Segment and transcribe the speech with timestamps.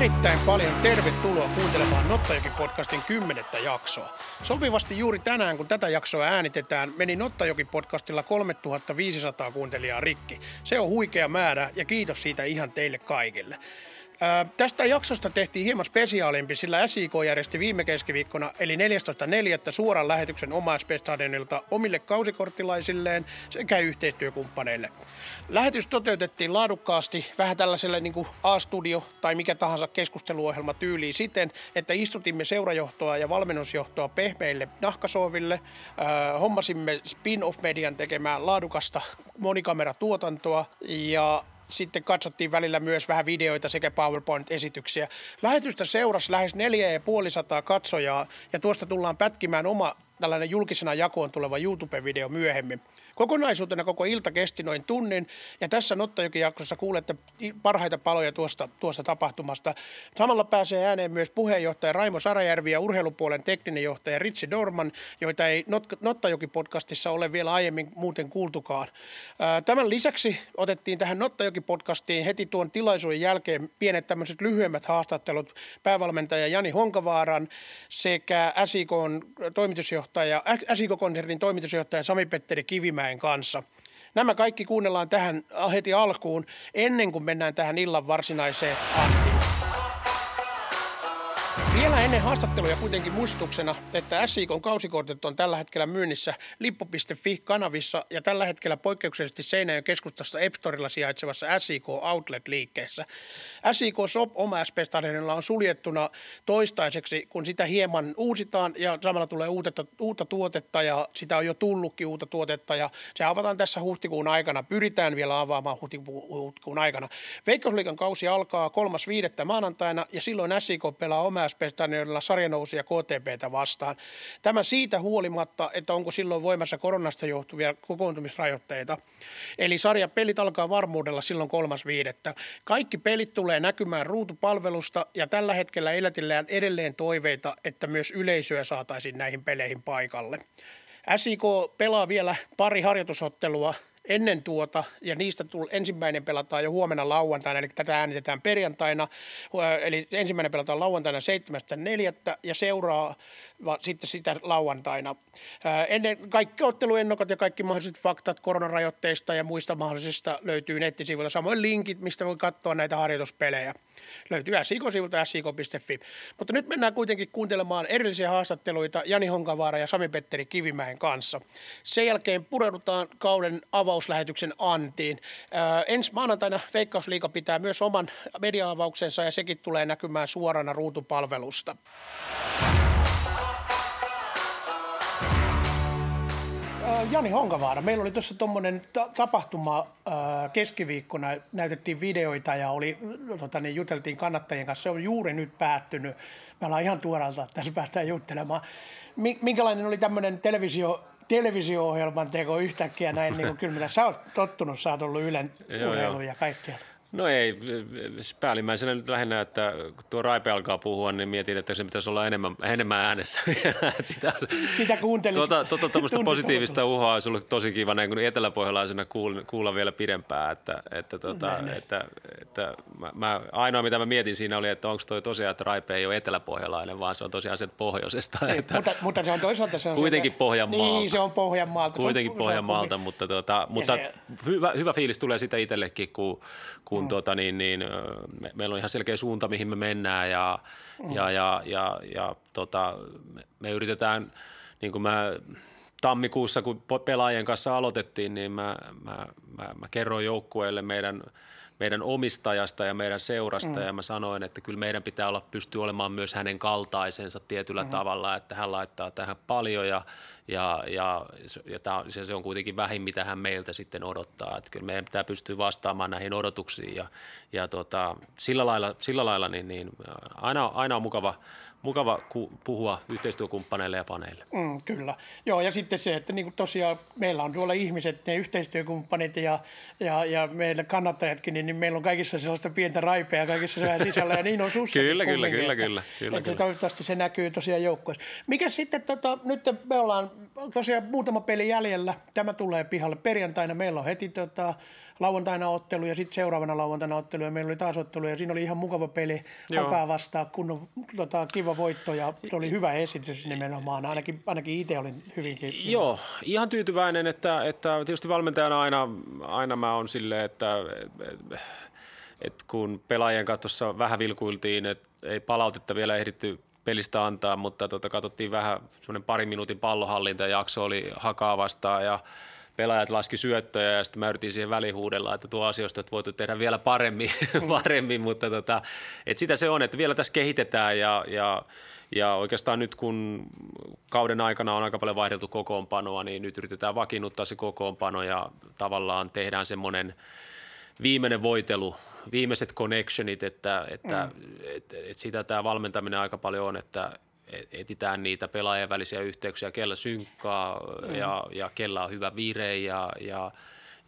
[0.00, 4.18] erittäin paljon tervetuloa kuuntelemaan Nottajoki-podcastin kymmenettä jaksoa.
[4.42, 10.40] Sopivasti juuri tänään, kun tätä jaksoa äänitetään, meni Nottajoki-podcastilla 3500 kuuntelijaa rikki.
[10.64, 13.58] Se on huikea määrä ja kiitos siitä ihan teille kaikille.
[14.22, 19.72] Ää, tästä jaksosta tehtiin hieman spesiaalimpi, sillä SIK järjesti viime keskiviikkona, eli 14.4.
[19.72, 24.92] suoran lähetyksen omaisstadionilta omille kausikorttilaisilleen sekä yhteistyökumppaneille.
[25.48, 31.94] Lähetys toteutettiin laadukkaasti vähän tällaiselle niin kuin A-studio tai mikä tahansa keskusteluohjelma tyyliin siten, että
[31.94, 35.60] istutimme seurajohtoa ja valmennusjohtoa pehmeille nahkasooville,
[35.96, 39.00] ää, hommasimme spin-off-median tekemään laadukasta
[39.38, 45.08] monikameratuotantoa ja sitten katsottiin välillä myös vähän videoita sekä PowerPoint-esityksiä.
[45.42, 52.28] Lähetystä seurasi lähes 4500 katsojaa ja tuosta tullaan pätkimään oma tällainen julkisena jakoon tuleva YouTube-video
[52.28, 52.80] myöhemmin.
[53.20, 55.26] Kokonaisuutena koko ilta kesti noin tunnin
[55.60, 57.14] ja tässä Nottajoki-jaksossa kuulette
[57.62, 59.74] parhaita paloja tuosta, tuosta tapahtumasta.
[60.18, 65.64] Samalla pääsee ääneen myös puheenjohtaja Raimo Sarajärvi ja urheilupuolen tekninen johtaja Ritsi Dorman, joita ei
[66.00, 68.88] Nottajoki-podcastissa ole vielä aiemmin muuten kuultukaan.
[69.64, 76.70] Tämän lisäksi otettiin tähän Nottajoki-podcastiin heti tuon tilaisuuden jälkeen pienet tämmöiset lyhyemmät haastattelut päävalmentaja Jani
[76.70, 77.48] Honkavaaran
[77.88, 78.52] sekä
[80.74, 83.62] SIK-konsernin toimitusjohtaja Sami-Petteri Kivimäen Mäen kanssa.
[84.14, 89.34] Nämä kaikki kuunnellaan tähän heti alkuun ennen kuin mennään tähän illan varsinaiseen Anttiin.
[91.74, 98.46] Vielä ennen haastatteluja kuitenkin muistutuksena, että SIKon kausikortit on tällä hetkellä myynnissä lippu.fi-kanavissa ja tällä
[98.46, 103.06] hetkellä poikkeuksellisesti Seinäjön keskustassa Epstorilla sijaitsevassa SIK Outlet-liikkeessä.
[103.72, 104.78] SIK Shop oma sp
[105.34, 106.10] on suljettuna
[106.46, 111.54] toistaiseksi, kun sitä hieman uusitaan ja samalla tulee uutta, uutta tuotetta ja sitä on jo
[111.54, 114.62] tullutkin uutta tuotetta ja se avataan tässä huhtikuun aikana.
[114.62, 117.08] Pyritään vielä avaamaan huhtikuun aikana.
[117.46, 118.68] Veikkausliikan kausi alkaa
[119.38, 119.44] 3.5.
[119.44, 123.96] maanantaina ja silloin SIK pelaa oma sp Stadionilla sarjanousia KTPtä vastaan.
[124.42, 128.98] Tämä siitä huolimatta, että onko silloin voimassa koronasta johtuvia kokoontumisrajoitteita.
[129.58, 132.34] Eli sarjapelit alkaa varmuudella silloin kolmas viidettä.
[132.64, 139.18] Kaikki pelit tulee näkymään ruutupalvelusta ja tällä hetkellä elätillään edelleen toiveita, että myös yleisöä saataisiin
[139.18, 140.38] näihin peleihin paikalle.
[141.16, 141.42] SIK
[141.78, 143.74] pelaa vielä pari harjoitusottelua
[144.10, 149.08] ennen tuota, ja niistä tull, ensimmäinen pelataan jo huomenna lauantaina, eli tätä äänitetään perjantaina,
[149.80, 152.36] eli ensimmäinen pelataan lauantaina 7.4.
[152.42, 153.14] ja seuraa
[153.80, 155.16] sitten sitä lauantaina.
[155.88, 161.30] Ennen kaikki otteluennokot ja kaikki mahdolliset faktat koronarajoitteista ja muista mahdollisista löytyy nettisivuilta.
[161.30, 163.74] Samoin linkit, mistä voi katsoa näitä harjoituspelejä.
[164.30, 166.00] Löytyy SIK-sivulta sik.fi.
[166.38, 171.40] Mutta nyt mennään kuitenkin kuuntelemaan erillisiä haastatteluita Jani Honkavaara ja Sami-Petteri Kivimäen kanssa.
[171.82, 173.60] Sen jälkeen pureudutaan kauden
[174.00, 175.18] avauslähetyksen antiin.
[175.86, 181.76] ensi maanantaina Veikkausliiga pitää myös oman media-avauksensa ja sekin tulee näkymään suorana ruutupalvelusta.
[187.10, 189.86] Jani Honkavaara, meillä oli tuossa tuommoinen ta- tapahtuma
[190.52, 192.98] keskiviikkona, näytettiin videoita ja oli,
[193.38, 194.82] tota, niin juteltiin kannattajien kanssa.
[194.82, 196.16] Se on juuri nyt päättynyt.
[196.60, 198.60] Me ollaan ihan tuoralta, tässä päästään juttelemaan.
[199.16, 204.80] Minkälainen oli tämmöinen televisio, televisio-ohjelman teko yhtäkkiä näin, niin kuin kyllä mitä sä oot tottunut,
[204.80, 205.52] sä oot ollut Ylen
[205.90, 206.78] urheilu ja kaikkea.
[207.12, 207.58] No ei,
[208.40, 212.26] päällimmäisenä nyt lähinnä, että kun tuo Raipe alkaa puhua, niin mietin, että se pitäisi olla
[212.26, 213.40] enemmän, enemmän äänessä.
[214.02, 214.32] sitä,
[214.76, 215.38] Sitä kuuntelisi.
[215.38, 215.88] Tuota, tuota,
[216.24, 220.52] positiivista uhoa olisi ollut tosi kiva näin, kun eteläpohjalaisena kuulla, kuulla vielä pidempään.
[220.52, 222.04] Että, että, tuota, näin, että,
[222.42, 225.94] että mä, mä, ainoa, mitä mä mietin siinä oli, että onko toi tosiaan, että Raipe
[225.94, 228.46] ei ole eteläpohjalainen, vaan se on tosiaan sen pohjoisesta.
[228.46, 230.98] Niin, että, mutta, mutta, se on toisaalta se on kuitenkin Pohjanmaalta.
[230.98, 231.96] Niin, se on Pohjanmaalta.
[231.96, 234.14] Kuitenkin Pohjanmaalta, mutta, tuota, mutta se,
[234.46, 236.40] hyvä, hyvä fiilis tulee sitä itsellekin, kun,
[236.84, 237.08] kun mm.
[237.08, 237.84] tuota, niin, niin,
[238.40, 240.58] me, meillä on ihan selkeä suunta, mihin me mennään ja,
[241.02, 241.12] mm.
[241.12, 242.98] ja, ja, ja, ja tota,
[243.32, 244.30] me, me yritetään,
[244.80, 245.32] niin kuin mä
[246.00, 249.26] tammikuussa, kun pelaajien kanssa aloitettiin, niin mä, mä,
[249.58, 251.22] mä, mä kerroin joukkueelle meidän,
[251.80, 253.86] meidän omistajasta ja meidän seurasta mm.
[253.86, 257.90] ja mä sanoin, että kyllä meidän pitää olla pystyä olemaan myös hänen kaltaisensa tietyllä mm.
[257.90, 260.02] tavalla, että hän laittaa tähän paljon ja,
[260.50, 261.26] ja, ja,
[261.66, 264.58] ja tämä, se on kuitenkin vähin, mitä hän meiltä sitten odottaa.
[264.58, 267.06] Että kyllä meidän pitää pystyä vastaamaan näihin odotuksiin ja,
[267.52, 269.90] ja tota, sillä lailla, sillä lailla niin, niin
[270.34, 271.34] aina, aina on mukava,
[271.82, 272.20] mukava
[272.64, 274.44] puhua yhteistyökumppaneille ja faneille.
[274.52, 275.14] Mm, kyllä.
[275.46, 279.58] Joo, ja sitten se, että niin kuin tosiaan meillä on tuolla ihmiset, ne yhteistyökumppanit ja,
[280.00, 284.34] ja, ja meillä kannattajatkin, niin, niin meillä on kaikissa sellaista pientä raipea kaikissa vähän sisällä,
[284.34, 285.00] ja niin on sussa.
[285.00, 286.58] kyllä, kyllä, kyllä, kyllä, kyllä, että kyllä.
[286.58, 288.24] Toivottavasti se näkyy tosiaan joukkueessa.
[288.46, 290.30] Mikä sitten, tota, nyt me ollaan
[290.74, 292.14] tosiaan muutama peli jäljellä.
[292.34, 293.74] Tämä tulee pihalle perjantaina.
[293.74, 294.74] Meillä on heti tota,
[295.20, 298.62] lauantaina ottelu ja sitten seuraavana lauantaina ottelu ja meillä oli taas ottelu ja siinä oli
[298.62, 299.44] ihan mukava peli
[299.76, 304.06] Hakaa vastaan, kun tota, kiva voitto ja oli hyvä esitys nimenomaan.
[304.06, 305.92] Ainakin, ainakin itse olin hyvinkin.
[305.92, 309.08] Joo, ihan tyytyväinen, että, että tietysti valmentajana aina,
[309.42, 310.76] aina mä on silleen, että,
[312.40, 318.08] että kun pelaajien kanssa vähän vilkuiltiin, että ei palautetta vielä ehditty pelistä antaa, mutta tota,
[318.08, 322.18] katsottiin vähän semmoinen pari minuutin pallohallintajakso oli hakaa vastaan ja
[322.80, 326.58] pelaajat laski syöttöjä ja sitten mä yritin siihen välihuudella, että tuo asioista että voitu tehdä
[326.58, 327.68] vielä paremmin, mm.
[327.82, 328.82] paremmin mutta tota,
[329.26, 331.62] et sitä se on, että vielä tässä kehitetään ja, ja,
[332.16, 333.46] ja oikeastaan nyt kun
[334.10, 339.30] kauden aikana on aika paljon vaihdeltu kokoonpanoa, niin nyt yritetään vakiinnuttaa se kokoonpano ja tavallaan
[339.30, 340.14] tehdään semmoinen
[341.02, 341.96] viimeinen voitelu,
[342.32, 344.52] viimeiset connectionit, että, että mm.
[344.76, 347.12] et, et sitä tämä valmentaminen aika paljon on, että
[347.72, 351.14] etsitään niitä pelaajien välisiä yhteyksiä, kellä synkkaa mm.
[351.14, 353.50] ja, ja kellä on hyvä vire ja, ja,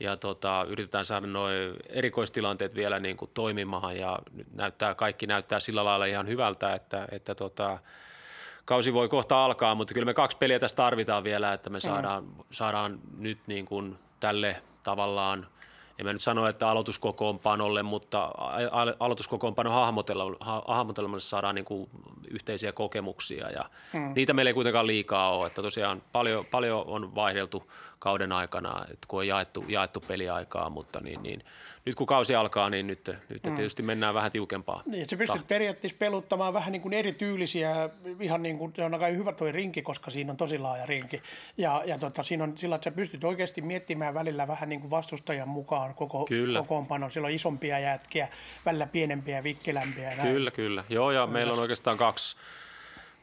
[0.01, 1.49] ja tota, yritetään saada nuo
[1.89, 4.19] erikoistilanteet vielä niin kuin toimimaan ja
[4.53, 7.79] näyttää, kaikki näyttää sillä lailla ihan hyvältä, että, että tota,
[8.65, 12.25] kausi voi kohta alkaa, mutta kyllä me kaksi peliä tässä tarvitaan vielä, että me saadaan,
[12.25, 12.31] mm.
[12.51, 15.47] saadaan nyt niin kuin tälle tavallaan–
[16.03, 18.31] en mä nyt sano, että aloituskokoonpanolle, mutta
[19.01, 19.71] aloituskokoonpano
[20.67, 21.91] hahmotelmalle saadaan niin kuin
[22.31, 24.13] yhteisiä kokemuksia ja hmm.
[24.17, 27.73] niitä meillä ei kuitenkaan liikaa ole, että tosiaan paljon, paljon on vaihdeltu
[28.03, 31.45] kauden aikana, että kun on jaettu, jaettu peliaikaa, mutta niin, niin
[31.85, 33.55] nyt kun kausi alkaa, niin nyt, nyt mm.
[33.55, 34.83] tietysti mennään vähän tiukempaa.
[34.87, 37.91] Niin, sä pystyt periaatteessa peluttamaan vähän niin kuin erityylisiä,
[38.21, 41.23] ihan niin kuin, se on aika hyvä tuo rinki, koska siinä on tosi laaja rinki.
[41.57, 44.91] Ja, ja tota, siinä on sillä, että sä pystyt oikeasti miettimään välillä vähän niin kuin
[44.91, 46.27] vastustajan mukaan koko
[46.59, 47.11] kokoonpano.
[47.11, 48.29] Siellä on isompia jätkiä,
[48.67, 50.13] välillä pienempiä, vikkelämpiä.
[50.23, 50.85] Kyllä, kyllä.
[50.89, 52.37] Joo, ja meillä on oikeastaan kaksi,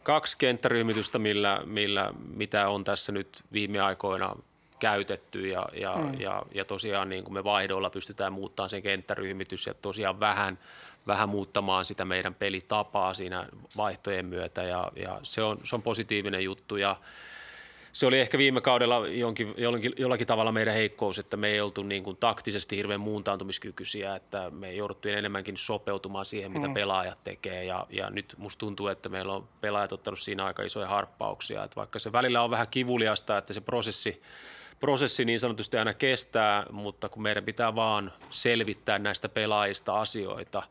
[0.03, 4.35] kaksi kenttäryhmitystä, millä, millä, mitä on tässä nyt viime aikoina
[4.79, 6.19] käytetty ja, ja, mm.
[6.19, 10.59] ja, ja tosiaan niin kuin me vaihdoilla pystytään muuttamaan sen kenttäryhmitys ja tosiaan vähän,
[11.07, 13.47] vähän muuttamaan sitä meidän pelitapaa siinä
[13.77, 16.95] vaihtojen myötä ja, ja se, on, se on positiivinen juttu ja
[17.91, 21.83] se oli ehkä viime kaudella jonkin, jollakin, jollakin tavalla meidän heikkous, että me ei oltu
[21.83, 26.73] niin kuin taktisesti hirveän muuntaantumiskykyisiä, että me jouduttiin enemmänkin sopeutumaan siihen, mitä mm.
[26.73, 30.87] pelaajat tekee ja, ja nyt musta tuntuu, että meillä on pelaajat ottanut siinä aika isoja
[30.87, 34.21] harppauksia, että vaikka se välillä on vähän kivuliasta, että se prosessi
[34.79, 40.63] prosessi niin sanotusti aina kestää, mutta kun meidän pitää vaan selvittää näistä pelaajista asioita,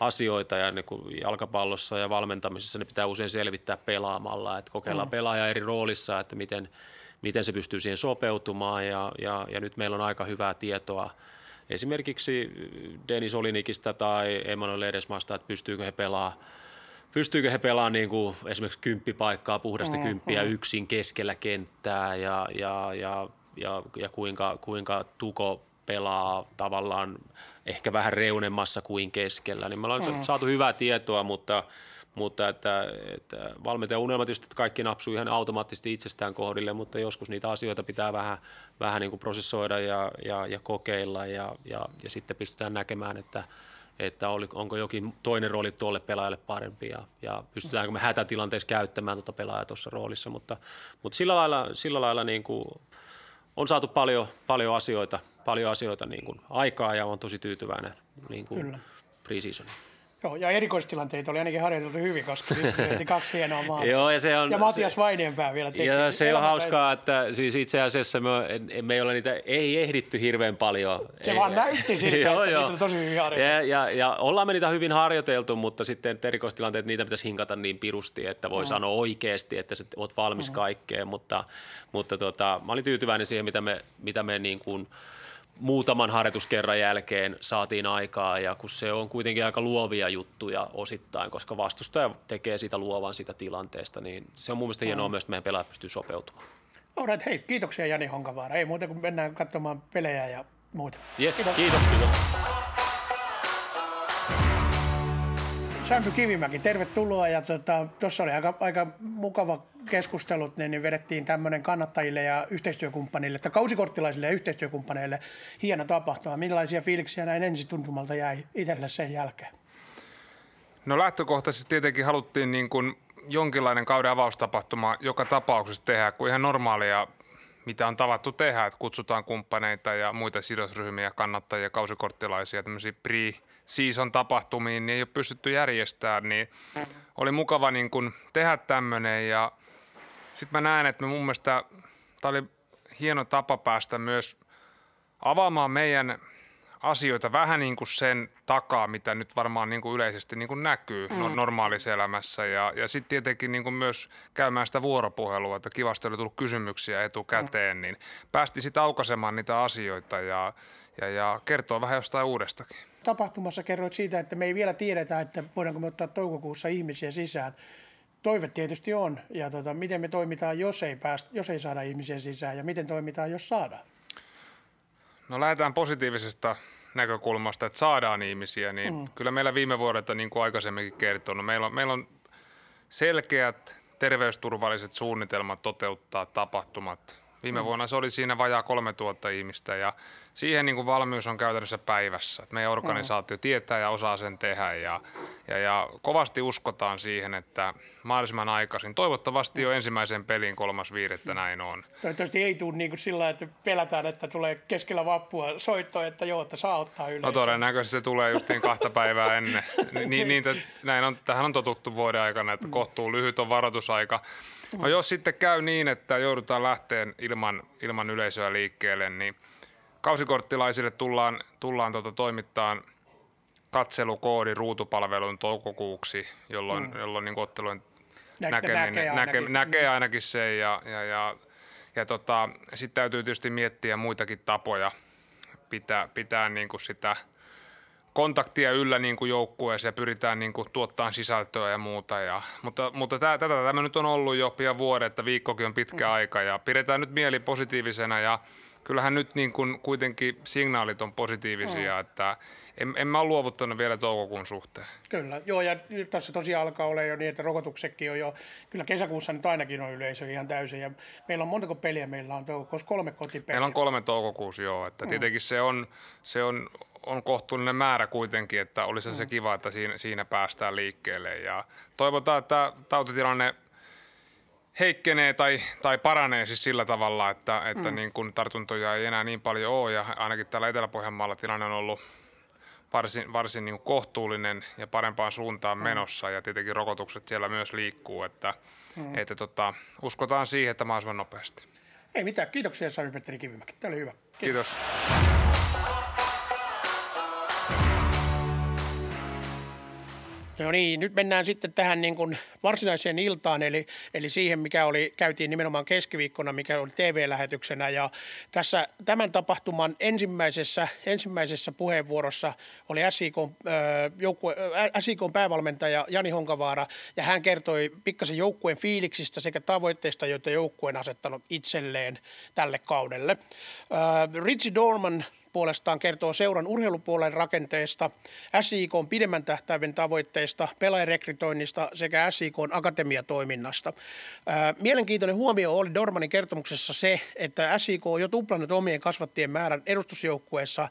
[0.00, 5.10] asioita ja niin kuin jalkapallossa ja valmentamisessa ne pitää usein selvittää pelaamalla, että kokeillaan mm.
[5.10, 6.68] pelaaja eri roolissa, että miten,
[7.22, 11.10] miten se pystyy siihen sopeutumaan ja, ja, ja nyt meillä on aika hyvää tietoa
[11.70, 12.50] esimerkiksi
[13.08, 16.38] Denis Olinikista tai Emanuel Edesmasta, että pystyykö he pelaamaan
[17.12, 20.50] pystyykö he pelaamaan niin kuin esimerkiksi kymppipaikkaa, puhdasta mm, kymppiä mm.
[20.50, 27.18] yksin keskellä kenttää ja, ja, ja ja, ja kuinka, kuinka Tuko pelaa tavallaan
[27.66, 29.68] ehkä vähän reunemmassa kuin keskellä.
[29.68, 30.22] Niin me ollaan mm.
[30.22, 31.64] saatu hyvää tietoa, mutta,
[32.14, 37.30] mutta että, että valmentajan unelma tietysti, että kaikki napsuu ihan automaattisesti itsestään kohdille, mutta joskus
[37.30, 38.38] niitä asioita pitää vähän,
[38.80, 43.44] vähän niin kuin prosessoida ja, ja, ja kokeilla ja, ja, ja sitten pystytään näkemään, että,
[43.98, 49.18] että oli, onko jokin toinen rooli tuolle pelaajalle parempi ja, ja pystytäänkö me hätätilanteessa käyttämään
[49.18, 50.56] tuota pelaajaa tuossa roolissa, mutta,
[51.02, 52.64] mutta sillä lailla, sillä lailla niin kuin
[53.56, 57.92] on saatu paljon, paljon asioita, paljon asioita niin kuin aikaa ja on tosi tyytyväinen
[58.28, 58.78] niin kuin Kyllä.
[59.28, 59.91] pre-seasoniin.
[60.24, 62.74] Joo, ja erikoistilanteita oli ainakin harjoiteltu hyvin, koska siis
[63.06, 63.84] kaksi hienoa maata.
[63.84, 65.86] Joo, ja, se on, ja Matias Vaineenpää vielä teki.
[65.86, 68.30] Ja se on hauskaa, että siis itse asiassa me,
[68.82, 71.08] me ei ole niitä, ei ehditty hirveän paljon.
[71.22, 72.68] Se ei, vaan näytti siltä, joo, että joo.
[72.68, 73.68] niitä tosi hyvin harjoiteltu.
[73.68, 77.78] Ja, ja, ja ollaan me niitä hyvin harjoiteltu, mutta sitten erikoistilanteet, niitä pitäisi hinkata niin
[77.78, 78.66] pirusti, että voi mm.
[78.66, 80.54] sanoa oikeasti, että sä oot valmis mm.
[80.54, 81.44] kaikkeen, mutta,
[81.92, 84.86] mutta tota, mä olin tyytyväinen siihen, mitä me, mitä me niin kuin–
[85.62, 91.56] muutaman harjoituskerran jälkeen saatiin aikaa ja kun se on kuitenkin aika luovia juttuja osittain, koska
[91.56, 95.10] vastustaja tekee sitä luovan sitä tilanteesta, niin se on mun mielestä hienoa mm.
[95.10, 96.46] myös, että meidän pelaajat pystyy sopeutumaan.
[96.96, 98.54] Alright, hei, kiitoksia Jani Honkavaara.
[98.54, 100.98] Ei muuta kuin mennään katsomaan pelejä ja muuta.
[101.20, 101.82] Yes, kiitos, kiitos.
[101.82, 102.10] kiitos.
[105.92, 107.28] Sämpy Kivimäki, tervetuloa.
[107.28, 113.36] Ja tuossa tota, oli aika, aika mukava keskustelut, niin, niin vedettiin tämmöinen kannattajille ja yhteistyökumppaneille,
[113.36, 115.20] että kausikorttilaisille ja yhteistyökumppaneille
[115.62, 116.36] hieno tapahtuma.
[116.36, 119.54] Millaisia fiiliksiä näin ensituntumalta jäi itselle sen jälkeen?
[120.86, 127.06] No lähtökohtaisesti tietenkin haluttiin niin kuin jonkinlainen kauden avaustapahtuma joka tapauksessa tehdä, kuin ihan normaalia,
[127.66, 133.32] mitä on tavattu tehdä, että kutsutaan kumppaneita ja muita sidosryhmiä, kannattajia, kausikorttilaisia, tämmöisiä pre
[133.72, 136.48] season tapahtumiin, niin ei ole pystytty järjestämään, niin
[137.18, 139.52] oli mukava niin kuin tehdä tämmöinen ja
[140.32, 141.64] sitten mä näen, että me mun mielestä
[142.20, 142.42] tämä oli
[143.00, 144.36] hieno tapa päästä myös
[145.24, 146.18] avaamaan meidän
[146.82, 151.08] asioita vähän niin kuin sen takaa, mitä nyt varmaan niin kuin yleisesti niin kuin näkyy
[151.08, 151.34] mm.
[151.34, 152.46] normaalissa elämässä.
[152.46, 157.04] Ja, ja sitten tietenkin niin kuin myös käymään sitä vuoropuhelua, että kivasti oli tullut kysymyksiä
[157.04, 157.80] etukäteen, mm.
[157.80, 157.96] niin
[158.32, 160.52] päästi sitten aukaisemaan niitä asioita ja,
[161.00, 162.91] ja, ja kertoo vähän jostain uudestakin.
[163.02, 167.56] Tapahtumassa kerroit siitä, että me ei vielä tiedetä, että voidaanko me ottaa toukokuussa ihmisiä sisään.
[168.22, 172.18] Toive tietysti on, ja tota, miten me toimitaan, jos ei, päästä, jos ei saada ihmisiä
[172.18, 173.84] sisään, ja miten toimitaan, jos saadaan?
[175.28, 176.56] No lähdetään positiivisesta
[176.94, 179.04] näkökulmasta, että saadaan ihmisiä, niin mm.
[179.14, 182.08] kyllä meillä viime vuodelta, niin kuin aikaisemminkin kertonut, meillä on, meillä on
[182.88, 187.21] selkeät terveysturvalliset suunnitelmat toteuttaa tapahtumat.
[187.42, 187.64] Viime mm.
[187.64, 189.92] vuonna se oli siinä vajaa 3000 ihmistä ja
[190.34, 192.46] siihen niin kuin valmius on käytännössä päivässä.
[192.52, 193.40] Meidän organisaatio mm.
[193.40, 195.00] tietää ja osaa sen tehdä ja,
[195.48, 198.94] ja, ja kovasti uskotaan siihen, että mahdollisimman aikaisin.
[198.94, 201.84] Toivottavasti jo ensimmäisen pelin kolmas viidettä näin on.
[202.02, 206.42] Toivottavasti ei tule niin kuin sillä että pelätään, että tulee keskellä vappua soitto, että joo,
[206.42, 207.26] että saa ottaa yleisö.
[207.26, 209.62] No todennäköisesti se tulee justiin kahta päivää ennen.
[210.06, 214.20] Ni, niitä, näin on, tähän on totuttu vuoden aikana, että kohtuu lyhyt on varoitusaika.
[214.78, 219.34] No jos sitten käy niin, että joudutaan lähteen ilman, ilman yleisöä liikkeelle, niin–
[220.02, 222.82] kausikorttilaisille tullaan, tullaan tuota toimittaan
[223.70, 226.98] katselukoodi ruutupalvelun toukokuuksi, jolloin, mm.
[226.98, 227.82] jolloin niin ottelujen
[228.40, 229.42] Nä, näkeminen, näkee, ainakin.
[229.42, 231.36] Näke, näkee ainakin se ja, ja, ja,
[231.96, 234.92] ja tota, sitten täytyy tietysti miettiä muitakin tapoja
[235.70, 237.16] pitää, pitää niin kuin sitä
[238.12, 242.20] kontaktia yllä niin kuin joukkueeseen ja pyritään niin kuin tuottamaan sisältöä ja muuta.
[242.20, 245.74] Ja, mutta mutta tämä, tätä tämä nyt on ollut jo pian vuoden, että viikkokin on
[245.74, 246.12] pitkä mm.
[246.12, 248.38] aika ja pidetään nyt mieli positiivisena ja
[248.84, 252.00] kyllähän nyt niin kuin kuitenkin signaalit on positiivisia, mm.
[252.00, 252.36] että
[252.78, 254.86] en, en mä ole luovuttanut vielä toukokuun suhteen.
[255.08, 258.34] Kyllä, joo ja nyt tässä tosiaan alkaa olla jo niin, että rokotuksetkin on jo,
[258.70, 260.90] kyllä kesäkuussa nyt ainakin on yleisö ihan täysin ja
[261.28, 263.54] meillä on montako peliä, meillä on toukokuussa kolme kotipeliä.
[263.54, 265.08] Meillä on kolme toukokuussa joo, että mm.
[265.08, 265.86] tietenkin se on,
[266.22, 266.68] se on,
[267.06, 269.14] on kohtuullinen määrä kuitenkin, että olisi mm.
[269.14, 271.64] se kiva, että siinä, siinä päästään liikkeelle ja
[271.96, 273.54] toivotaan, että tautitilanne
[274.80, 277.94] heikkenee tai, tai paranee siis sillä tavalla, että, että mm.
[277.94, 282.00] niin kun tartuntoja ei enää niin paljon ole ja ainakin täällä Etelä-Pohjanmaalla tilanne on ollut
[282.92, 285.84] varsin, varsin niin kohtuullinen ja parempaan suuntaan mm.
[285.84, 288.54] menossa ja tietenkin rokotukset siellä myös liikkuu, että,
[288.96, 289.18] mm.
[289.18, 291.64] että tota, uskotaan siihen, että mahdollisimman nopeasti.
[292.14, 294.12] Ei mitään, kiitoksia Sami-Petteri Kivimäki, tämä oli hyvä.
[294.38, 294.78] Kiitos.
[294.78, 295.91] Kiitos.
[300.58, 305.14] No niin, nyt mennään sitten tähän niin kuin varsinaiseen iltaan, eli, eli siihen, mikä oli,
[305.16, 307.88] käytiin nimenomaan keskiviikkona, mikä oli TV-lähetyksenä.
[307.88, 308.10] Ja
[308.50, 312.52] tässä tämän tapahtuman ensimmäisessä, ensimmäisessä puheenvuorossa
[312.88, 313.34] oli SIK,
[314.18, 314.56] joukkue,
[314.98, 320.96] SIK päävalmentaja Jani Honkavaara, ja hän kertoi pikkasen joukkueen fiiliksistä sekä tavoitteista, joita joukkue on
[320.96, 322.18] asettanut itselleen
[322.54, 323.36] tälle kaudelle.
[324.44, 328.10] Richie Dorman puolestaan kertoo seuran urheilupuolen rakenteesta,
[328.60, 333.92] SIK on pidemmän tähtäimen tavoitteista, pelaajarekrytoinnista sekä SIK on akatemiatoiminnasta.
[334.80, 340.88] Mielenkiintoinen huomio oli Dormanin kertomuksessa se, että SIK on jo tuplannut omien kasvattien määrän edustusjoukkueessa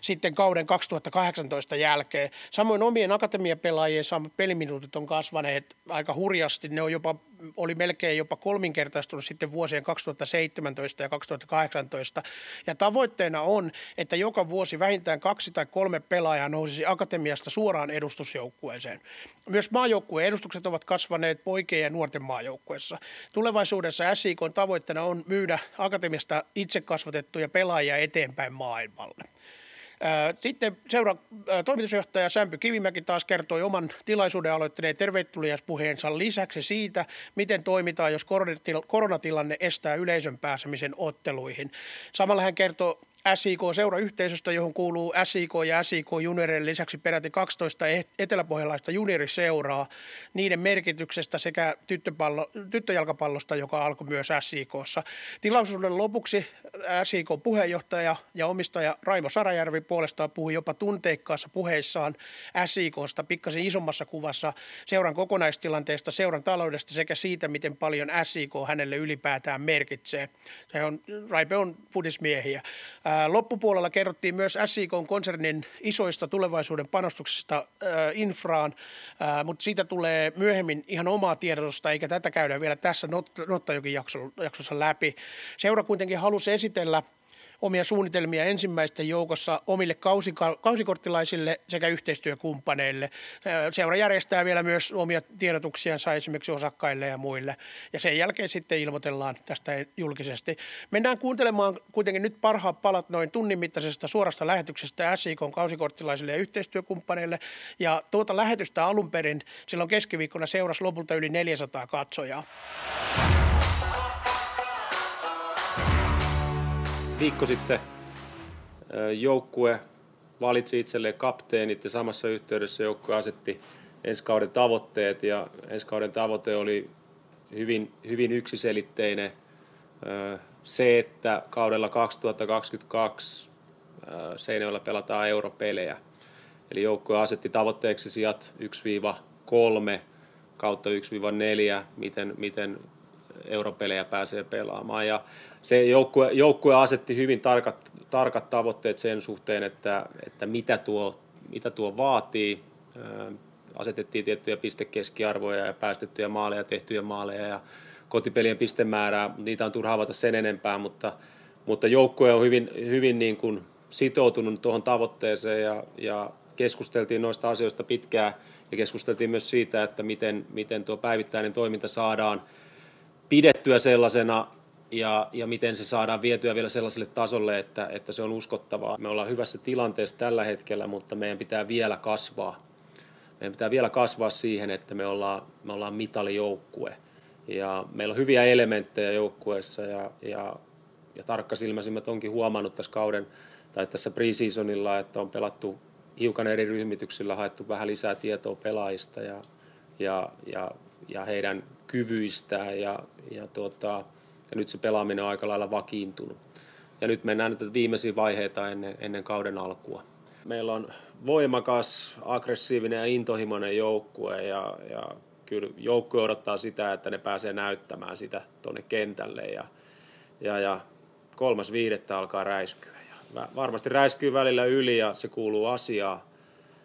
[0.00, 2.30] sitten kauden 2018 jälkeen.
[2.50, 6.68] Samoin omien akatemiapelaajien saamat peliminuutit on kasvaneet aika hurjasti.
[6.68, 7.14] Ne on jopa
[7.56, 12.22] oli melkein jopa kolminkertaistunut sitten vuosien 2017 ja 2018.
[12.66, 19.00] Ja tavoitteena on, että joka vuosi vähintään kaksi tai kolme pelaajaa nousisi akatemiasta suoraan edustusjoukkueeseen.
[19.48, 22.98] Myös maajoukkueen edustukset ovat kasvaneet poikien ja nuorten maajoukkueessa.
[23.32, 29.31] Tulevaisuudessa SIK tavoitteena on myydä akatemiasta itse kasvatettuja pelaajia eteenpäin maailmalle.
[30.40, 31.16] Sitten seura
[31.64, 37.04] toimitusjohtaja Sämpy Kivimäki taas kertoi oman tilaisuuden aloittaneen tervetuliaspuheensa lisäksi siitä,
[37.34, 38.26] miten toimitaan, jos
[38.86, 41.70] koronatilanne estää yleisön pääsemisen otteluihin.
[42.12, 42.98] Samalla hän kertoi
[43.34, 47.84] SIK-seurayhteisöstä, johon kuuluu SIK ja SIK junioreiden lisäksi peräti 12
[48.18, 49.88] eteläpohjalaista junioriseuraa,
[50.34, 51.74] niiden merkityksestä sekä
[52.70, 55.02] tyttöjalkapallosta, joka alkoi myös SIKssa.
[55.40, 56.46] Tilaisuuden lopuksi
[57.04, 62.16] SIK-puheenjohtaja ja omistaja Raimo Sarajärvi puolestaan puhui jopa tunteikkaassa puheissaan
[62.66, 64.52] SIKsta pikkasen isommassa kuvassa
[64.86, 70.28] seuran kokonaistilanteesta, seuran taloudesta sekä siitä, miten paljon SIK hänelle ylipäätään merkitsee.
[70.72, 72.62] Se on, Raipe on fudismiehiä.
[73.26, 77.66] Loppupuolella kerrottiin myös SIK-konsernin isoista tulevaisuuden panostuksista
[78.12, 78.74] infraan,
[79.44, 83.08] mutta siitä tulee myöhemmin ihan omaa tiedotusta, eikä tätä käydä vielä tässä
[83.48, 83.92] Nottajokin
[84.42, 85.16] jaksossa läpi.
[85.56, 86.71] Seura kuitenkin halusi esitellä
[87.62, 89.96] omia suunnitelmia ensimmäisten joukossa omille
[90.60, 93.10] kausikorttilaisille sekä yhteistyökumppaneille.
[93.72, 97.56] Seura järjestää vielä myös omia tiedotuksiansa esimerkiksi osakkaille ja muille.
[97.92, 100.56] Ja sen jälkeen sitten ilmoitellaan tästä julkisesti.
[100.90, 107.38] Mennään kuuntelemaan kuitenkin nyt parhaat palat noin tunnin mittaisesta suorasta lähetyksestä SIK kausikorttilaisille ja yhteistyökumppaneille.
[107.78, 112.42] Ja tuota lähetystä alun perin silloin keskiviikkona seurasi lopulta yli 400 katsojaa.
[117.22, 117.80] Viikko sitten
[119.18, 119.80] joukkue
[120.40, 123.60] valitsi itselleen kapteenit ja samassa yhteydessä joukkue asetti
[124.04, 126.90] ensi kauden tavoitteet ja ensi kauden tavoite oli
[127.56, 129.32] hyvin, hyvin yksiselitteinen.
[130.64, 133.50] Se, että kaudella 2022
[134.36, 135.96] Seinäjoella pelataan europelejä.
[136.70, 140.00] Eli joukkue asetti tavoitteeksi sijat 1-3
[140.56, 140.90] kautta
[141.80, 142.78] 1-4, miten, miten
[143.46, 145.06] europelejä pääsee pelaamaan.
[145.06, 145.20] Ja
[145.62, 151.70] se joukkue, joukkue asetti hyvin tarkat, tarkat tavoitteet sen suhteen, että, että mitä, tuo, mitä
[151.70, 152.62] tuo vaatii.
[153.76, 157.60] Asetettiin tiettyjä pistekeskiarvoja ja päästettyjä maaleja, tehtyjä maaleja ja
[158.08, 159.34] kotipelien pistemäärää.
[159.38, 161.12] Niitä on turha avata sen enempää, mutta,
[161.66, 167.84] mutta joukkue on hyvin, hyvin niin kuin sitoutunut tuohon tavoitteeseen ja, ja keskusteltiin noista asioista
[167.84, 168.34] pitkään
[168.70, 172.42] ja keskusteltiin myös siitä, että miten, miten tuo päivittäinen toiminta saadaan
[173.32, 174.46] pidettyä sellaisena
[174.90, 178.98] ja, ja miten se saadaan vietyä vielä sellaiselle tasolle, että, että se on uskottavaa.
[178.98, 182.58] Me ollaan hyvässä tilanteessa tällä hetkellä, mutta meidän pitää vielä kasvaa.
[183.40, 186.96] Meidän pitää vielä kasvaa siihen, että me ollaan, me ollaan mitalijoukkue.
[187.48, 190.56] Ja meillä on hyviä elementtejä joukkueessa ja, ja,
[191.14, 193.26] ja tarkkasilmäisimmät onkin huomannut tässä kauden
[193.72, 195.78] tai tässä preseasonilla, että on pelattu
[196.20, 199.42] hiukan eri ryhmityksillä, haettu vähän lisää tietoa pelaajista ja,
[199.98, 200.70] ja, ja,
[201.08, 202.98] ja heidän kyvyistään ja,
[203.30, 204.04] ja, tuota,
[204.50, 206.36] ja nyt se pelaaminen on aika lailla vakiintunut.
[207.00, 210.02] Ja nyt mennään nyt viimeisiä vaiheita ennen, ennen kauden alkua.
[210.44, 210.88] Meillä on
[211.26, 215.02] voimakas, aggressiivinen ja intohimoinen joukkue ja, ja
[215.46, 219.64] kyllä joukkue odottaa sitä, että ne pääsee näyttämään sitä tuonne kentälle ja,
[220.40, 220.80] ja, ja
[221.36, 222.92] kolmas viidettä alkaa räiskyä.
[223.34, 226.20] Ja varmasti räiskyy välillä yli ja se kuuluu asiaan,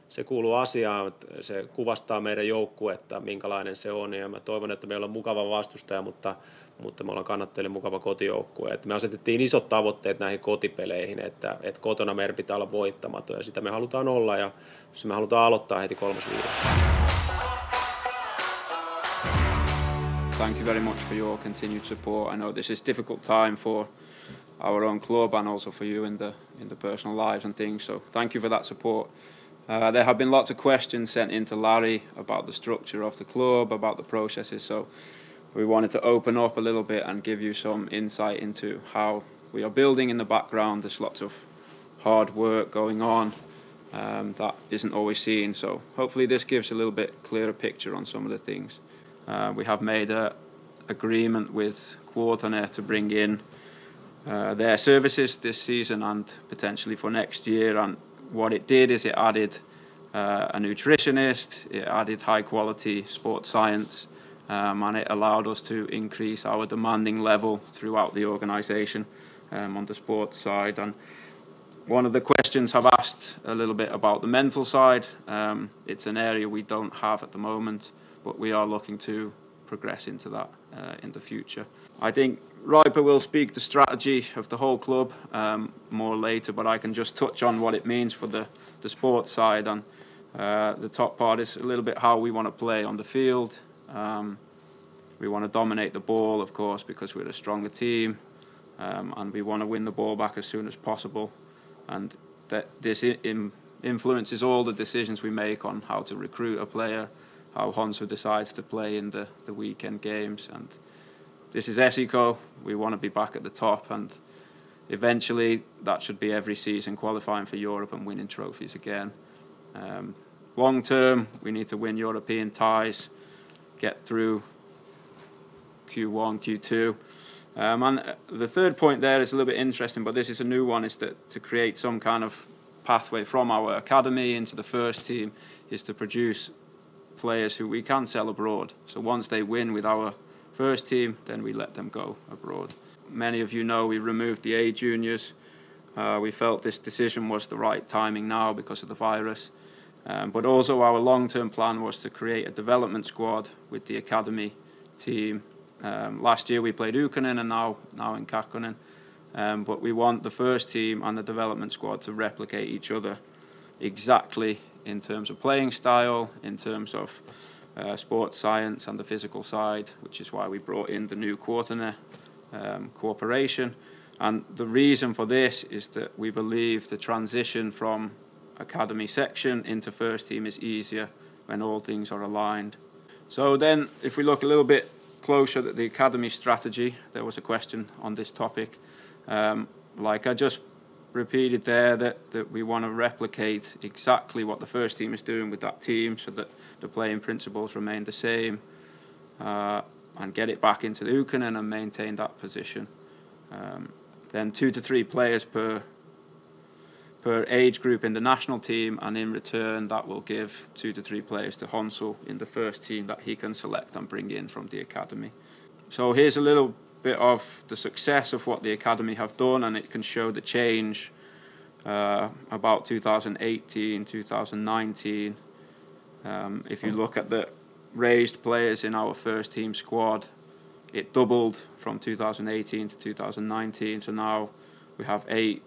[0.10, 5.04] se kuuluu asiaan, se kuvastaa meidän joukkuetta, minkälainen se on, ja mä toivon, että meillä
[5.04, 6.36] on mukava vastustaja, mutta,
[6.80, 8.70] mutta me ollaan kannattajille mukava kotijoukkue.
[8.70, 13.43] Että me asetettiin isot tavoitteet näihin kotipeleihin, että, että kotona meidän pitää olla voittamaton, ja
[13.43, 14.52] sitä me halutaan olla, ja
[14.93, 16.24] se me halutaan aloittaa heti kolmas
[20.38, 22.34] Thank you very much for your continued support.
[22.34, 23.88] I know this is difficult time for
[24.60, 27.86] our own club and also for you in the in the personal lives and things.
[27.86, 29.10] So thank you for that support.
[29.68, 33.18] Uh, there have been lots of questions sent in to Larry about the structure of
[33.18, 34.64] the club, about the processes.
[34.64, 34.88] So
[35.54, 39.24] we wanted to open up a little bit and give you some insight into how
[39.52, 40.84] we are building in the background.
[40.84, 41.34] There's lots of
[42.00, 43.34] hard work going on
[43.92, 45.54] um, that isn't always seen.
[45.54, 48.80] So hopefully this gives a little bit clearer picture on some of the things.
[49.28, 50.32] Uh, we have made an
[50.88, 53.42] agreement with Quarternet to bring in
[54.26, 57.98] uh, their services this season and potentially for next year and
[58.32, 59.58] what it did is it added
[60.13, 64.08] uh, a nutritionist, it added high quality sports science,
[64.50, 69.06] um, and it allowed us to increase our demanding level throughout the organisation
[69.52, 70.80] um, on the sports side.
[70.80, 70.94] And
[71.86, 75.06] one of the questions I've asked a little bit about the mental side.
[75.28, 77.92] Um, it's an area we don't have at the moment,
[78.24, 79.32] but we are looking to
[79.66, 81.66] progress into that uh, in the future.
[82.02, 86.67] I think Riper will speak the strategy of the whole club um, more later, but
[86.67, 88.48] I can just touch on what it means for the,
[88.82, 89.67] the sports side.
[89.67, 89.84] And
[90.38, 93.04] uh, the top part is a little bit how we want to play on the
[93.04, 93.58] field.
[93.89, 94.38] Um,
[95.20, 98.20] we want to dominate the ball, of course, because we're a stronger team,
[98.80, 101.32] um, and we want to win the ball back as soon as possible.
[101.88, 102.15] And
[102.50, 107.10] that this in, influences all the decisions we make on how to recruit a player,
[107.56, 110.67] how Honsu decides to play in the, the weekend games, and
[111.54, 112.38] this is Esico.
[112.64, 114.14] We want to be back at the top, and
[114.90, 119.12] eventually that should be every season qualifying for Europe and winning trophies again.
[119.74, 120.16] Um,
[120.56, 123.10] long term, we need to win European ties,
[123.80, 124.44] get through
[125.90, 126.96] Q1, Q2.
[127.56, 130.42] Um, and uh, the third point there is a little bit interesting, but this is
[130.42, 132.46] a new one: is that to create some kind of
[132.84, 135.32] pathway from our academy into the first team
[135.70, 136.52] is to produce
[137.18, 138.74] players who we can sell abroad.
[138.86, 140.14] So once they win with our
[140.58, 142.74] first team, then we let them go abroad.
[143.12, 145.34] Many of you know we removed the A juniors.
[145.96, 149.52] Uh, we felt this decision was the right timing now because of the virus.
[150.08, 153.98] Um, but also, our long term plan was to create a development squad with the
[153.98, 154.56] academy
[154.98, 155.43] team.
[155.84, 158.76] Um, last year we played Ukanen and now, now in Kakkonen.
[159.36, 163.20] Um, but we want the first team and the development squad to replicate each other
[163.80, 167.22] exactly in terms of playing style, in terms of
[167.78, 171.38] uh, sports science and the physical side, which is why we brought in the new
[171.38, 171.96] Quarterner
[172.52, 173.76] um, cooperation.
[174.20, 178.12] And the reason for this is that we believe the transition from
[178.60, 181.10] academy section into first team is easier
[181.46, 182.78] when all things are aligned.
[183.30, 184.90] So then, if we look a little bit
[185.22, 188.80] closer at the academy strategy, there was a question on this topic.
[189.28, 190.60] Um, like I just
[191.18, 195.50] repeated there, that, that we want to replicate exactly what the first team is doing
[195.50, 196.50] with that team so that
[196.80, 198.62] the playing principles remain the same
[199.42, 199.82] uh,
[200.18, 202.88] and get it back into the Ykkönen and maintain that position.
[203.52, 203.92] Um,
[204.32, 205.84] then two to three players per
[207.22, 211.02] per age group in the national team, and in return, that will give two to
[211.02, 214.48] three players to Honsu in the first team that he can select and bring in
[214.48, 215.32] from the academy.
[215.90, 219.78] So here's a little bit of the success of what the academy have done, and
[219.78, 221.12] it can show the change
[221.86, 225.36] uh, about 2018, 2019.
[226.26, 227.50] Um, if you look at the
[227.94, 230.28] raised players in our first team squad,
[230.94, 234.02] it doubled from 2018 to 2019.
[234.02, 234.50] So now
[234.98, 235.64] we have eight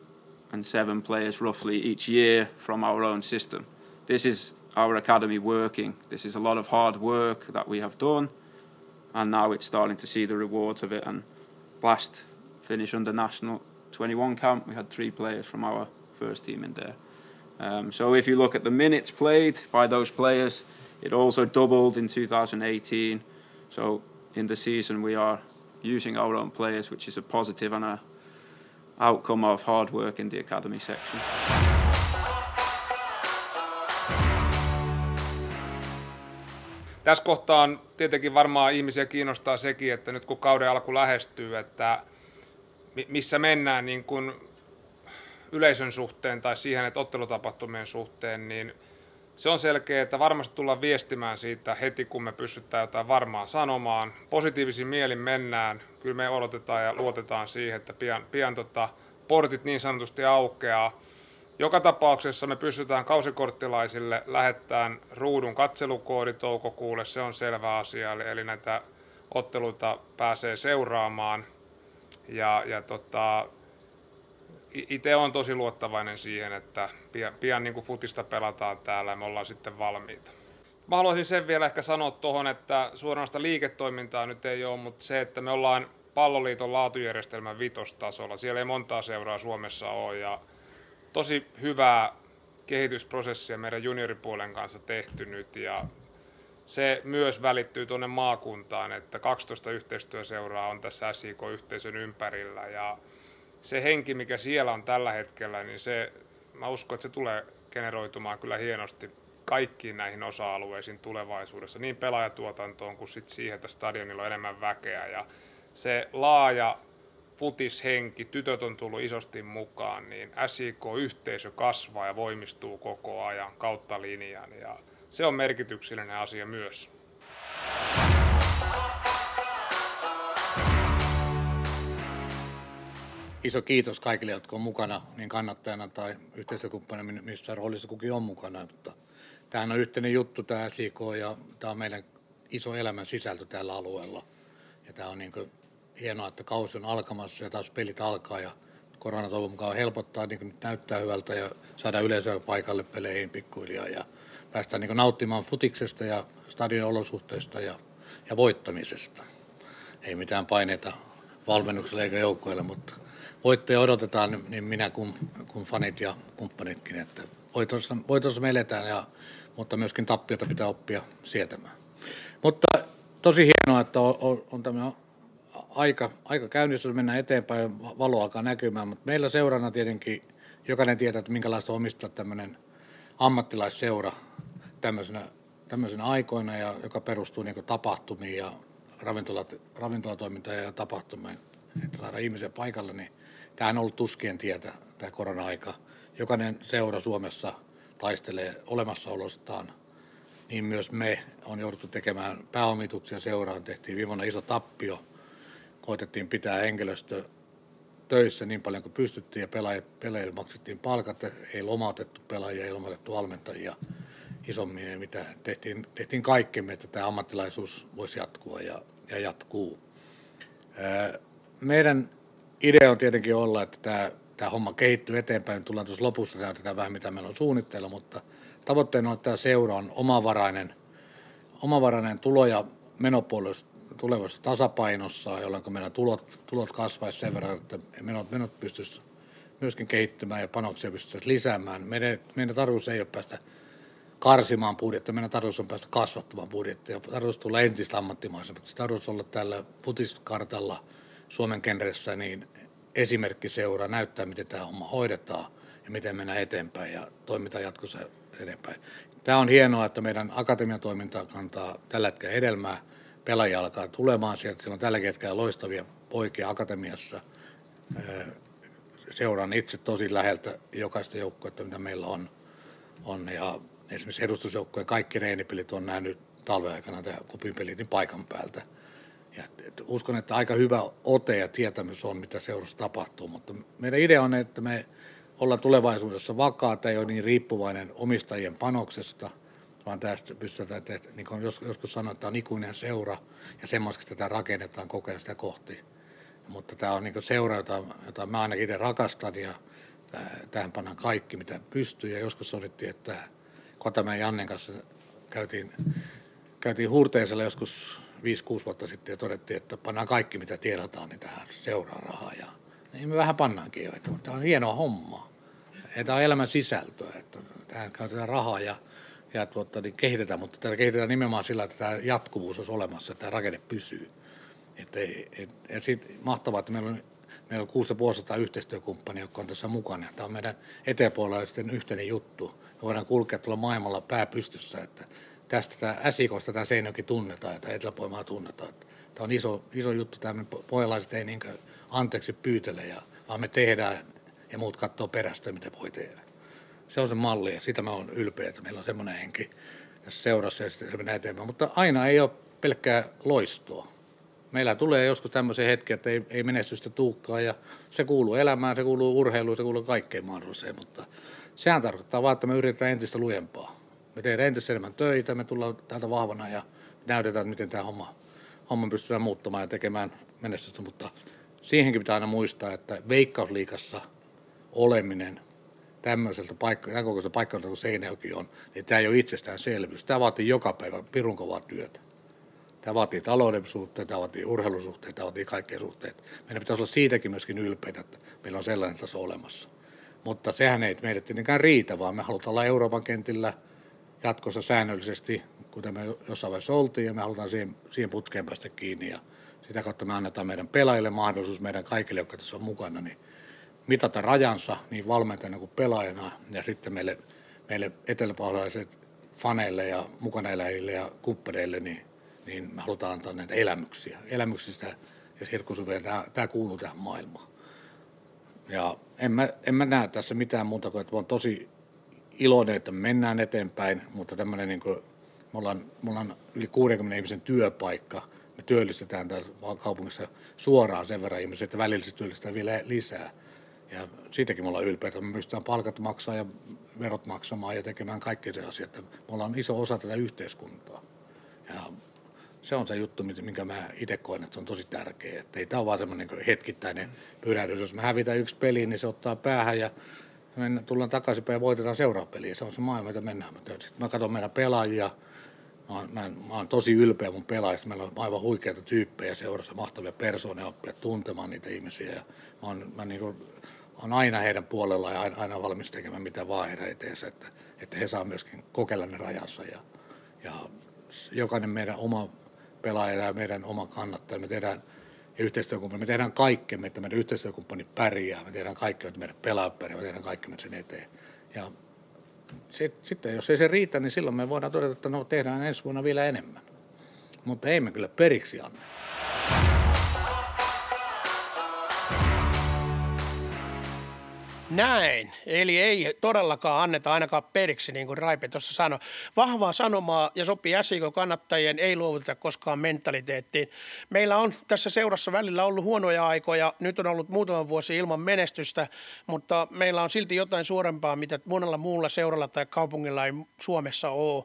[0.53, 3.67] and seven players roughly each year from our own system.
[4.07, 5.95] This is our academy working.
[6.09, 8.29] This is a lot of hard work that we have done,
[9.15, 11.05] and now it's starting to see the rewards of it.
[11.07, 11.23] And
[11.83, 12.23] last
[12.63, 16.95] finish under national 21 camp, we had three players from our first team in there.
[17.59, 20.65] Um, so if you look at the minutes played by those players,
[21.03, 23.23] it also doubled in 2018.
[23.71, 24.03] So
[24.35, 25.41] in the season, we are
[25.83, 28.01] using our own players, which is a positive and a
[28.99, 31.80] outcome of hard work in the academy section.
[37.11, 42.03] Tässä kohtaa on tietenkin varmaan ihmisiä kiinnostaa sekin, että nyt kun kauden alku lähestyy, että
[43.09, 44.33] missä mennään niin kuin
[45.53, 48.75] yleisön suhteen tai siihen, että ottelutapahtumien suhteen, niin
[49.37, 54.13] se on selkeä, että varmasti tullaan viestimään siitä heti, kun me pystytään jotain varmaa sanomaan.
[54.31, 55.83] Positiivisin mielin mennään.
[56.01, 58.89] Kyllä me odotetaan ja luotetaan siihen, että pian, pian tota,
[59.29, 61.01] portit niin sanotusti aukeaa.
[61.61, 68.45] Joka tapauksessa me pystytään kausikorttilaisille lähettämään ruudun katselukoodi toukokuulle, se on selvä asia, eli, eli
[68.45, 68.83] näitä
[69.35, 71.45] otteluita pääsee seuraamaan.
[72.29, 73.47] Ja, ja tota,
[74.73, 79.25] itse on tosi luottavainen siihen, että pian, pian niin kuin futista pelataan täällä ja me
[79.25, 80.31] ollaan sitten valmiita.
[80.87, 85.21] Mä haluaisin sen vielä ehkä sanoa tuohon, että suoranaista liiketoimintaa nyt ei ole, mutta se,
[85.21, 88.37] että me ollaan palloliiton laatujärjestelmän vitostasolla.
[88.37, 90.41] Siellä ei montaa seuraa Suomessa ole ja
[91.13, 92.13] tosi hyvää
[92.67, 95.85] kehitysprosessia meidän junioripuolen kanssa tehty nyt ja
[96.67, 102.99] se myös välittyy tuonne maakuntaan, että 12 yhteistyöseuraa on tässä SIK-yhteisön ympärillä ja
[103.63, 106.13] se henki, mikä siellä on tällä hetkellä, niin se,
[106.55, 109.11] mä uskon, että se tulee generoitumaan kyllä hienosti
[109.45, 115.07] kaikkiin näihin osa-alueisiin tulevaisuudessa, niin pelaajatuotantoon kuin sit siihen, että stadionilla on enemmän väkeä.
[115.07, 115.27] Ja
[115.75, 116.79] se laaja
[117.41, 124.53] futishenki, tytöt on tullut isosti mukaan, niin SIK-yhteisö kasvaa ja voimistuu koko ajan kautta linjan.
[124.61, 124.79] Ja
[125.11, 126.91] se on merkityksellinen asia myös.
[133.45, 138.61] iso kiitos kaikille, jotka on mukana niin kannattajana tai yhteistyökumppanina, missä roolissa kukin on mukana.
[138.61, 138.93] Mutta
[139.51, 142.05] tämähän on yhteinen juttu tämä SIK ja tämä on meidän
[142.51, 144.25] iso elämän sisältö tällä alueella.
[144.87, 145.33] Ja tämä on niin
[146.01, 148.51] hienoa, että kausi on alkamassa ja taas pelit alkaa ja
[148.99, 154.05] korona toivon mukaan helpottaa, niin nyt näyttää hyvältä ja saada yleisöä paikalle peleihin pikkuhiljaa ja
[154.53, 157.75] päästään niin nauttimaan futiksesta ja stadion olosuhteista ja,
[158.31, 159.23] ja voittamisesta.
[160.03, 160.93] Ei mitään paineita
[161.47, 162.95] valmennukselle eikä joukkoille, mutta
[163.45, 165.15] voittoja odotetaan niin minä kuin,
[165.49, 167.23] kuin fanit ja kumppanitkin, että
[167.55, 169.05] voitossa, voitossa me eletään, ja,
[169.57, 171.75] mutta myöskin tappiota pitää oppia sietämään.
[172.43, 172.67] Mutta
[173.23, 174.93] tosi hienoa, että on, on, on tämmöinen
[175.75, 180.23] aika, aika käynnissä, mennään eteenpäin, valo alkaa näkymään, mutta meillä seurana tietenkin
[180.69, 182.57] jokainen tietää, että minkälaista omistaa tämmöinen
[183.19, 184.13] ammattilaisseura
[184.81, 185.23] tämmöisenä,
[185.69, 188.53] tämmöisenä aikoina, ja joka perustuu niin tapahtumiin ja
[189.01, 191.39] ravintolat, ravintolatoimintaan ja tapahtumiin,
[191.85, 193.13] että saada ihmisiä paikalle, niin
[193.61, 195.75] Tämä on ollut tuskien tietä, tämä korona-aika.
[196.19, 197.55] Jokainen seura Suomessa
[197.99, 199.73] taistelee olemassaolostaan,
[200.49, 203.65] niin myös me on jouduttu tekemään pääomituksia seuraan.
[203.65, 205.05] Tehtiin viime vuonna iso tappio,
[205.91, 207.25] koitettiin pitää henkilöstö
[208.09, 211.25] töissä niin paljon kuin pystyttiin ja pelaajille, pelaajille maksettiin palkat,
[211.55, 213.77] ei lomautettu pelaajia, ei lomautettu valmentajia
[214.49, 215.25] isommin ja mitä.
[215.43, 219.79] Tehtiin, tehtiin kaikkemme, että tämä ammattilaisuus voisi jatkua ja, ja jatkuu.
[221.61, 222.11] Meidän
[222.61, 225.65] idea on tietenkin olla, että tämä, tämä homma kehittyy eteenpäin.
[225.65, 228.21] Tullaan tuossa lopussa näytetään vähän, mitä meillä on suunnitteilla, mutta
[228.65, 230.75] tavoitteena on, että tämä seura on omavarainen,
[231.63, 232.65] omavarainen tulo- ja
[232.99, 233.70] menopuolella
[234.01, 239.05] tulevassa tasapainossa, jolloin meidän tulot, tulot kasvaisi sen verran, että menot, menot pystyisivät
[239.61, 241.83] myöskin kehittymään ja panoksia pystyttäisiin lisäämään.
[241.83, 243.39] Meidän, meidän tarkoitus ei ole päästä
[244.19, 247.01] karsimaan budjettia, meidän tarkoitus on päästä kasvattamaan budjettia.
[247.01, 248.77] Tarkoitus tulla entistä ammattimaisemmaksi.
[248.77, 250.85] Tarkoitus olla tällä putiskartalla
[251.29, 252.49] Suomen kenressä niin
[252.95, 255.47] esimerkkiseura näyttää, miten tämä homma hoidetaan
[255.85, 257.99] ja miten mennään eteenpäin ja toimitaan jatkossa
[258.41, 258.81] eteenpäin.
[259.25, 262.83] Tämä on hienoa, että meidän akatemian toiminta kantaa tällä hetkellä hedelmää.
[263.25, 264.63] Pelaajia alkaa tulemaan sieltä.
[264.63, 267.21] Siellä on tällä hetkellä loistavia poikia akatemiassa
[269.11, 272.31] seuraan itse tosi läheltä jokaista joukkuetta, mitä meillä on.
[273.05, 278.63] on ja esimerkiksi edustusjoukkueen kaikki reenipelit on nähnyt talven aikana tämä kupinpelit niin paikan päältä.
[279.37, 279.45] Ja
[279.87, 284.35] uskon, että aika hyvä ote ja tietämys on, mitä seurassa tapahtuu, mutta meidän idea on,
[284.35, 284.87] että me
[285.39, 289.31] ollaan tulevaisuudessa vakaata, ole niin riippuvainen omistajien panoksesta,
[289.91, 293.17] vaan tästä pystytään, että niin kuin joskus sanotaan, että on ikuinen seura
[293.63, 295.81] ja semmoiseksi tätä rakennetaan koko ajan sitä kohti
[296.51, 299.55] mutta tämä on niin seura, jota, jota mä ainakin itse rakastan ja
[300.51, 302.11] tähän pannaan kaikki, mitä pystyy.
[302.11, 303.17] Ja joskus sovittiin, että
[303.79, 304.73] Kotamäen Jannen kanssa
[305.31, 305.73] käytiin,
[306.61, 308.01] käytiin Hurteisella joskus
[308.61, 312.33] 5-6 vuotta sitten ja todettiin, että pannaan kaikki, mitä tiedotaan, niin tähän seuraa rahaa.
[312.39, 312.47] Ja
[312.93, 315.29] niin me vähän pannaankin jo, että tämä on hienoa hommaa.
[315.97, 318.77] Ja tämä on elämän sisältöä, että tähän käytetään rahaa ja,
[319.35, 323.21] ja tuota, niin kehitetään, mutta tätä kehitetään nimenomaan sillä, että tämä jatkuvuus olisi olemassa, että
[323.21, 324.11] tämä rakenne pysyy.
[324.77, 327.03] Et, et, ja sitten mahtavaa, että meillä on,
[327.51, 330.07] meillä on 6500 yhteistyökumppania, jotka on tässä mukana.
[330.17, 332.55] Tämä on meidän eteläpuolella yhteinen juttu.
[332.75, 335.05] Me voidaan kulkea tuolla maailmalla pääpystyssä, että
[335.49, 338.75] tästä tämä SIKosta tämä Seinäjoki tunnetaan ja tämä Eteläpoimaa tunnetaan.
[339.15, 341.41] Tämä on iso, iso juttu, tämä pohjalaiset ei niin
[341.91, 343.99] anteeksi pyytele, ja, vaan me tehdään
[344.53, 346.30] ja muut katsoo perästä, mitä voi tehdä.
[346.91, 349.51] Se on se malli ja sitä mä oon ylpeä, että meillä on semmoinen henki
[350.05, 351.47] tässä seurassa ja sitten se menee eteenpäin.
[351.47, 353.89] Mutta aina ei ole pelkkää loistoa
[354.53, 357.55] meillä tulee joskus tämmöisiä hetkiä, että ei, ei menestystä tuukkaa ja
[357.91, 361.05] se kuuluu elämään, se kuuluu urheiluun, se kuuluu kaikkeen mahdolliseen, mutta
[361.57, 363.81] sehän tarkoittaa vaan, että me yritetään entistä lujempaa.
[364.17, 366.63] Me tehdään entistä enemmän töitä, me tullaan täältä vahvana ja
[367.07, 368.15] näytetään, miten tämä homma,
[368.71, 371.11] homma pystytään muuttamaan ja tekemään menestystä, mutta
[371.63, 374.01] siihenkin pitää aina muistaa, että veikkausliikassa
[374.73, 375.41] oleminen
[376.03, 380.05] tämmöiseltä paikka, tämän kokoiselta paikkailta kuin Seinäjoki on, niin tämä ei ole itsestäänselvyys.
[380.05, 382.01] Tämä vaatii joka päivä pirun kovaa työtä.
[382.81, 386.23] Tämä vaatii talouden suhteen, tämä vaatii urheilusuhteen, tämä vaatii kaikkea suhteet.
[386.47, 389.69] Meidän pitäisi olla siitäkin myöskin ylpeitä, että meillä on sellainen taso olemassa.
[390.25, 393.53] Mutta sehän ei meidät tietenkään riitä, vaan me halutaan olla Euroopan kentillä
[394.23, 399.09] jatkossa säännöllisesti, kuten me jossain vaiheessa oltiin, ja me halutaan siihen, siihen putkeen päästä kiinni.
[399.09, 399.19] Ja
[399.67, 403.17] sitä kautta me annetaan meidän pelaajille mahdollisuus, meidän kaikille, jotka tässä on mukana, niin
[403.87, 407.19] mitata rajansa niin valmentajana kuin pelaajana, ja sitten meille,
[407.69, 408.99] meille eteläpaholaiset
[409.37, 412.11] faneille ja mukana eläjille ja kumppaneille, niin
[412.47, 414.19] niin me halutaan antaa näitä elämyksiä.
[414.27, 414.95] Elämyksistä
[415.41, 417.49] ja sirkusuvia, tämä, tämä kuuluu tähän maailmaan.
[418.69, 421.69] Ja en mä, en mä näe tässä mitään muuta kuin, että on tosi
[422.39, 424.99] iloinen, että me mennään eteenpäin, mutta tämmöinen niin kuin,
[425.53, 428.23] me ollaan, me ollaan yli 60 ihmisen työpaikka,
[428.57, 433.31] me työllistetään täällä kaupungissa suoraan sen verran ihmisiä, että välillä se työllistää vielä lisää.
[433.93, 436.47] Ja siitäkin me ollaan ylpeitä, että me pystytään palkat maksaa ja
[437.01, 438.97] verot maksamaan ja tekemään kaikki se asiat.
[438.97, 441.03] Me ollaan iso osa tätä yhteiskuntaa.
[441.69, 441.83] Ja
[442.63, 445.41] se on se juttu, minkä mä itse koen, että se on tosi tärkeä.
[445.41, 447.81] Että ei tämä ole vaan semmoinen niin hetkittäinen pyrähdys.
[447.81, 449.91] Jos me hävitään yksi peli, niin se ottaa päähän ja
[450.57, 452.55] me tullaan takaisinpäin ja voitetaan seuraava peli.
[452.55, 453.55] Se on se maailma, mitä mennään.
[453.55, 455.11] Sitten mä katson meidän pelaajia.
[455.89, 457.89] Mä oon, mä, mä oon tosi ylpeä mun pelaajista.
[457.89, 462.13] Meillä on aivan huikeita tyyppejä seurassa, mahtavia persoonia, oppia tuntemaan niitä ihmisiä.
[462.13, 462.23] Ja
[462.63, 463.37] mä oon, mä niin kuin,
[464.03, 467.47] on aina heidän puolella ja aina, valmis tekemään mitä vaan heidän eteensä, että,
[467.79, 469.63] että he saa myöskin kokeilla ne rajansa.
[469.63, 469.79] Ja,
[470.45, 470.53] ja
[471.33, 472.29] jokainen meidän oma
[472.83, 474.39] pelaaja ja meidän oma kannattaja.
[474.39, 474.83] Me tehdään
[475.41, 479.79] ja yhteistyökumppani, me tehdään kaikkemme, että meidän yhteistyökumppani pärjää, me tehdään kaikkemme, että meidän pelaajat
[479.79, 481.11] pärjää, me tehdään kaikkemme sen eteen.
[481.55, 481.73] Ja
[482.71, 485.85] sit, sitten jos ei se riitä, niin silloin me voidaan todeta, että no tehdään ensi
[485.85, 486.63] vuonna vielä enemmän.
[487.45, 488.81] Mutta ei me kyllä periksi anna.
[494.71, 495.33] Näin.
[495.47, 498.99] Eli ei todellakaan anneta ainakaan periksi, niin kuin Raipe tuossa sanoi.
[499.37, 503.71] Vahvaa sanomaa ja sopii SIK kannattajien ei luovuteta koskaan mentaliteettiin.
[504.11, 506.75] Meillä on tässä seurassa välillä ollut huonoja aikoja.
[506.81, 508.87] Nyt on ollut muutama vuosi ilman menestystä,
[509.27, 514.45] mutta meillä on silti jotain suorempaa, mitä monella muulla seuralla tai kaupungilla ei Suomessa ole.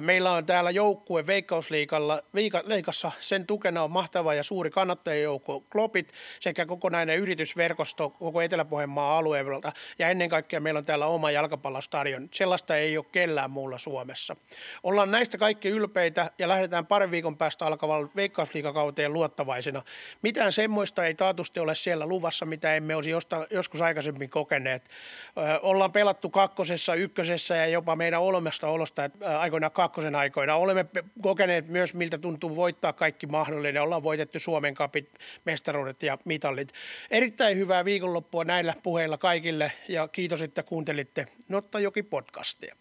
[0.00, 3.12] Meillä on täällä joukkue Veikkausliikassa.
[3.20, 9.72] Sen tukena on mahtava ja suuri kannattajajoukko Klopit sekä kokonainen yritysverkosto koko Etelä-Pohjanmaan alue alueelta.
[9.98, 12.28] Ja ennen kaikkea meillä on täällä oma jalkapallostadion.
[12.32, 14.36] Sellaista ei ole kellään muulla Suomessa.
[14.82, 19.82] Ollaan näistä kaikki ylpeitä ja lähdetään parin viikon päästä alkavan veikkausliikakauteen luottavaisina.
[20.22, 23.10] Mitään semmoista ei taatusti ole siellä luvassa, mitä emme olisi
[23.50, 24.90] joskus aikaisemmin kokeneet.
[25.62, 30.54] Ollaan pelattu kakkosessa, ykkösessä ja jopa meidän olemasta olosta aikoina kakkosen aikoina.
[30.54, 30.86] Olemme
[31.22, 33.82] kokeneet myös, miltä tuntuu voittaa kaikki mahdollinen.
[33.82, 35.10] Ollaan voitettu Suomen kapit,
[35.44, 36.72] mestaruudet ja mitallit.
[37.10, 39.31] Erittäin hyvää viikonloppua näillä puheilla kaikille
[39.88, 42.76] ja kiitos, että kuuntelitte Nottajoki podcastia.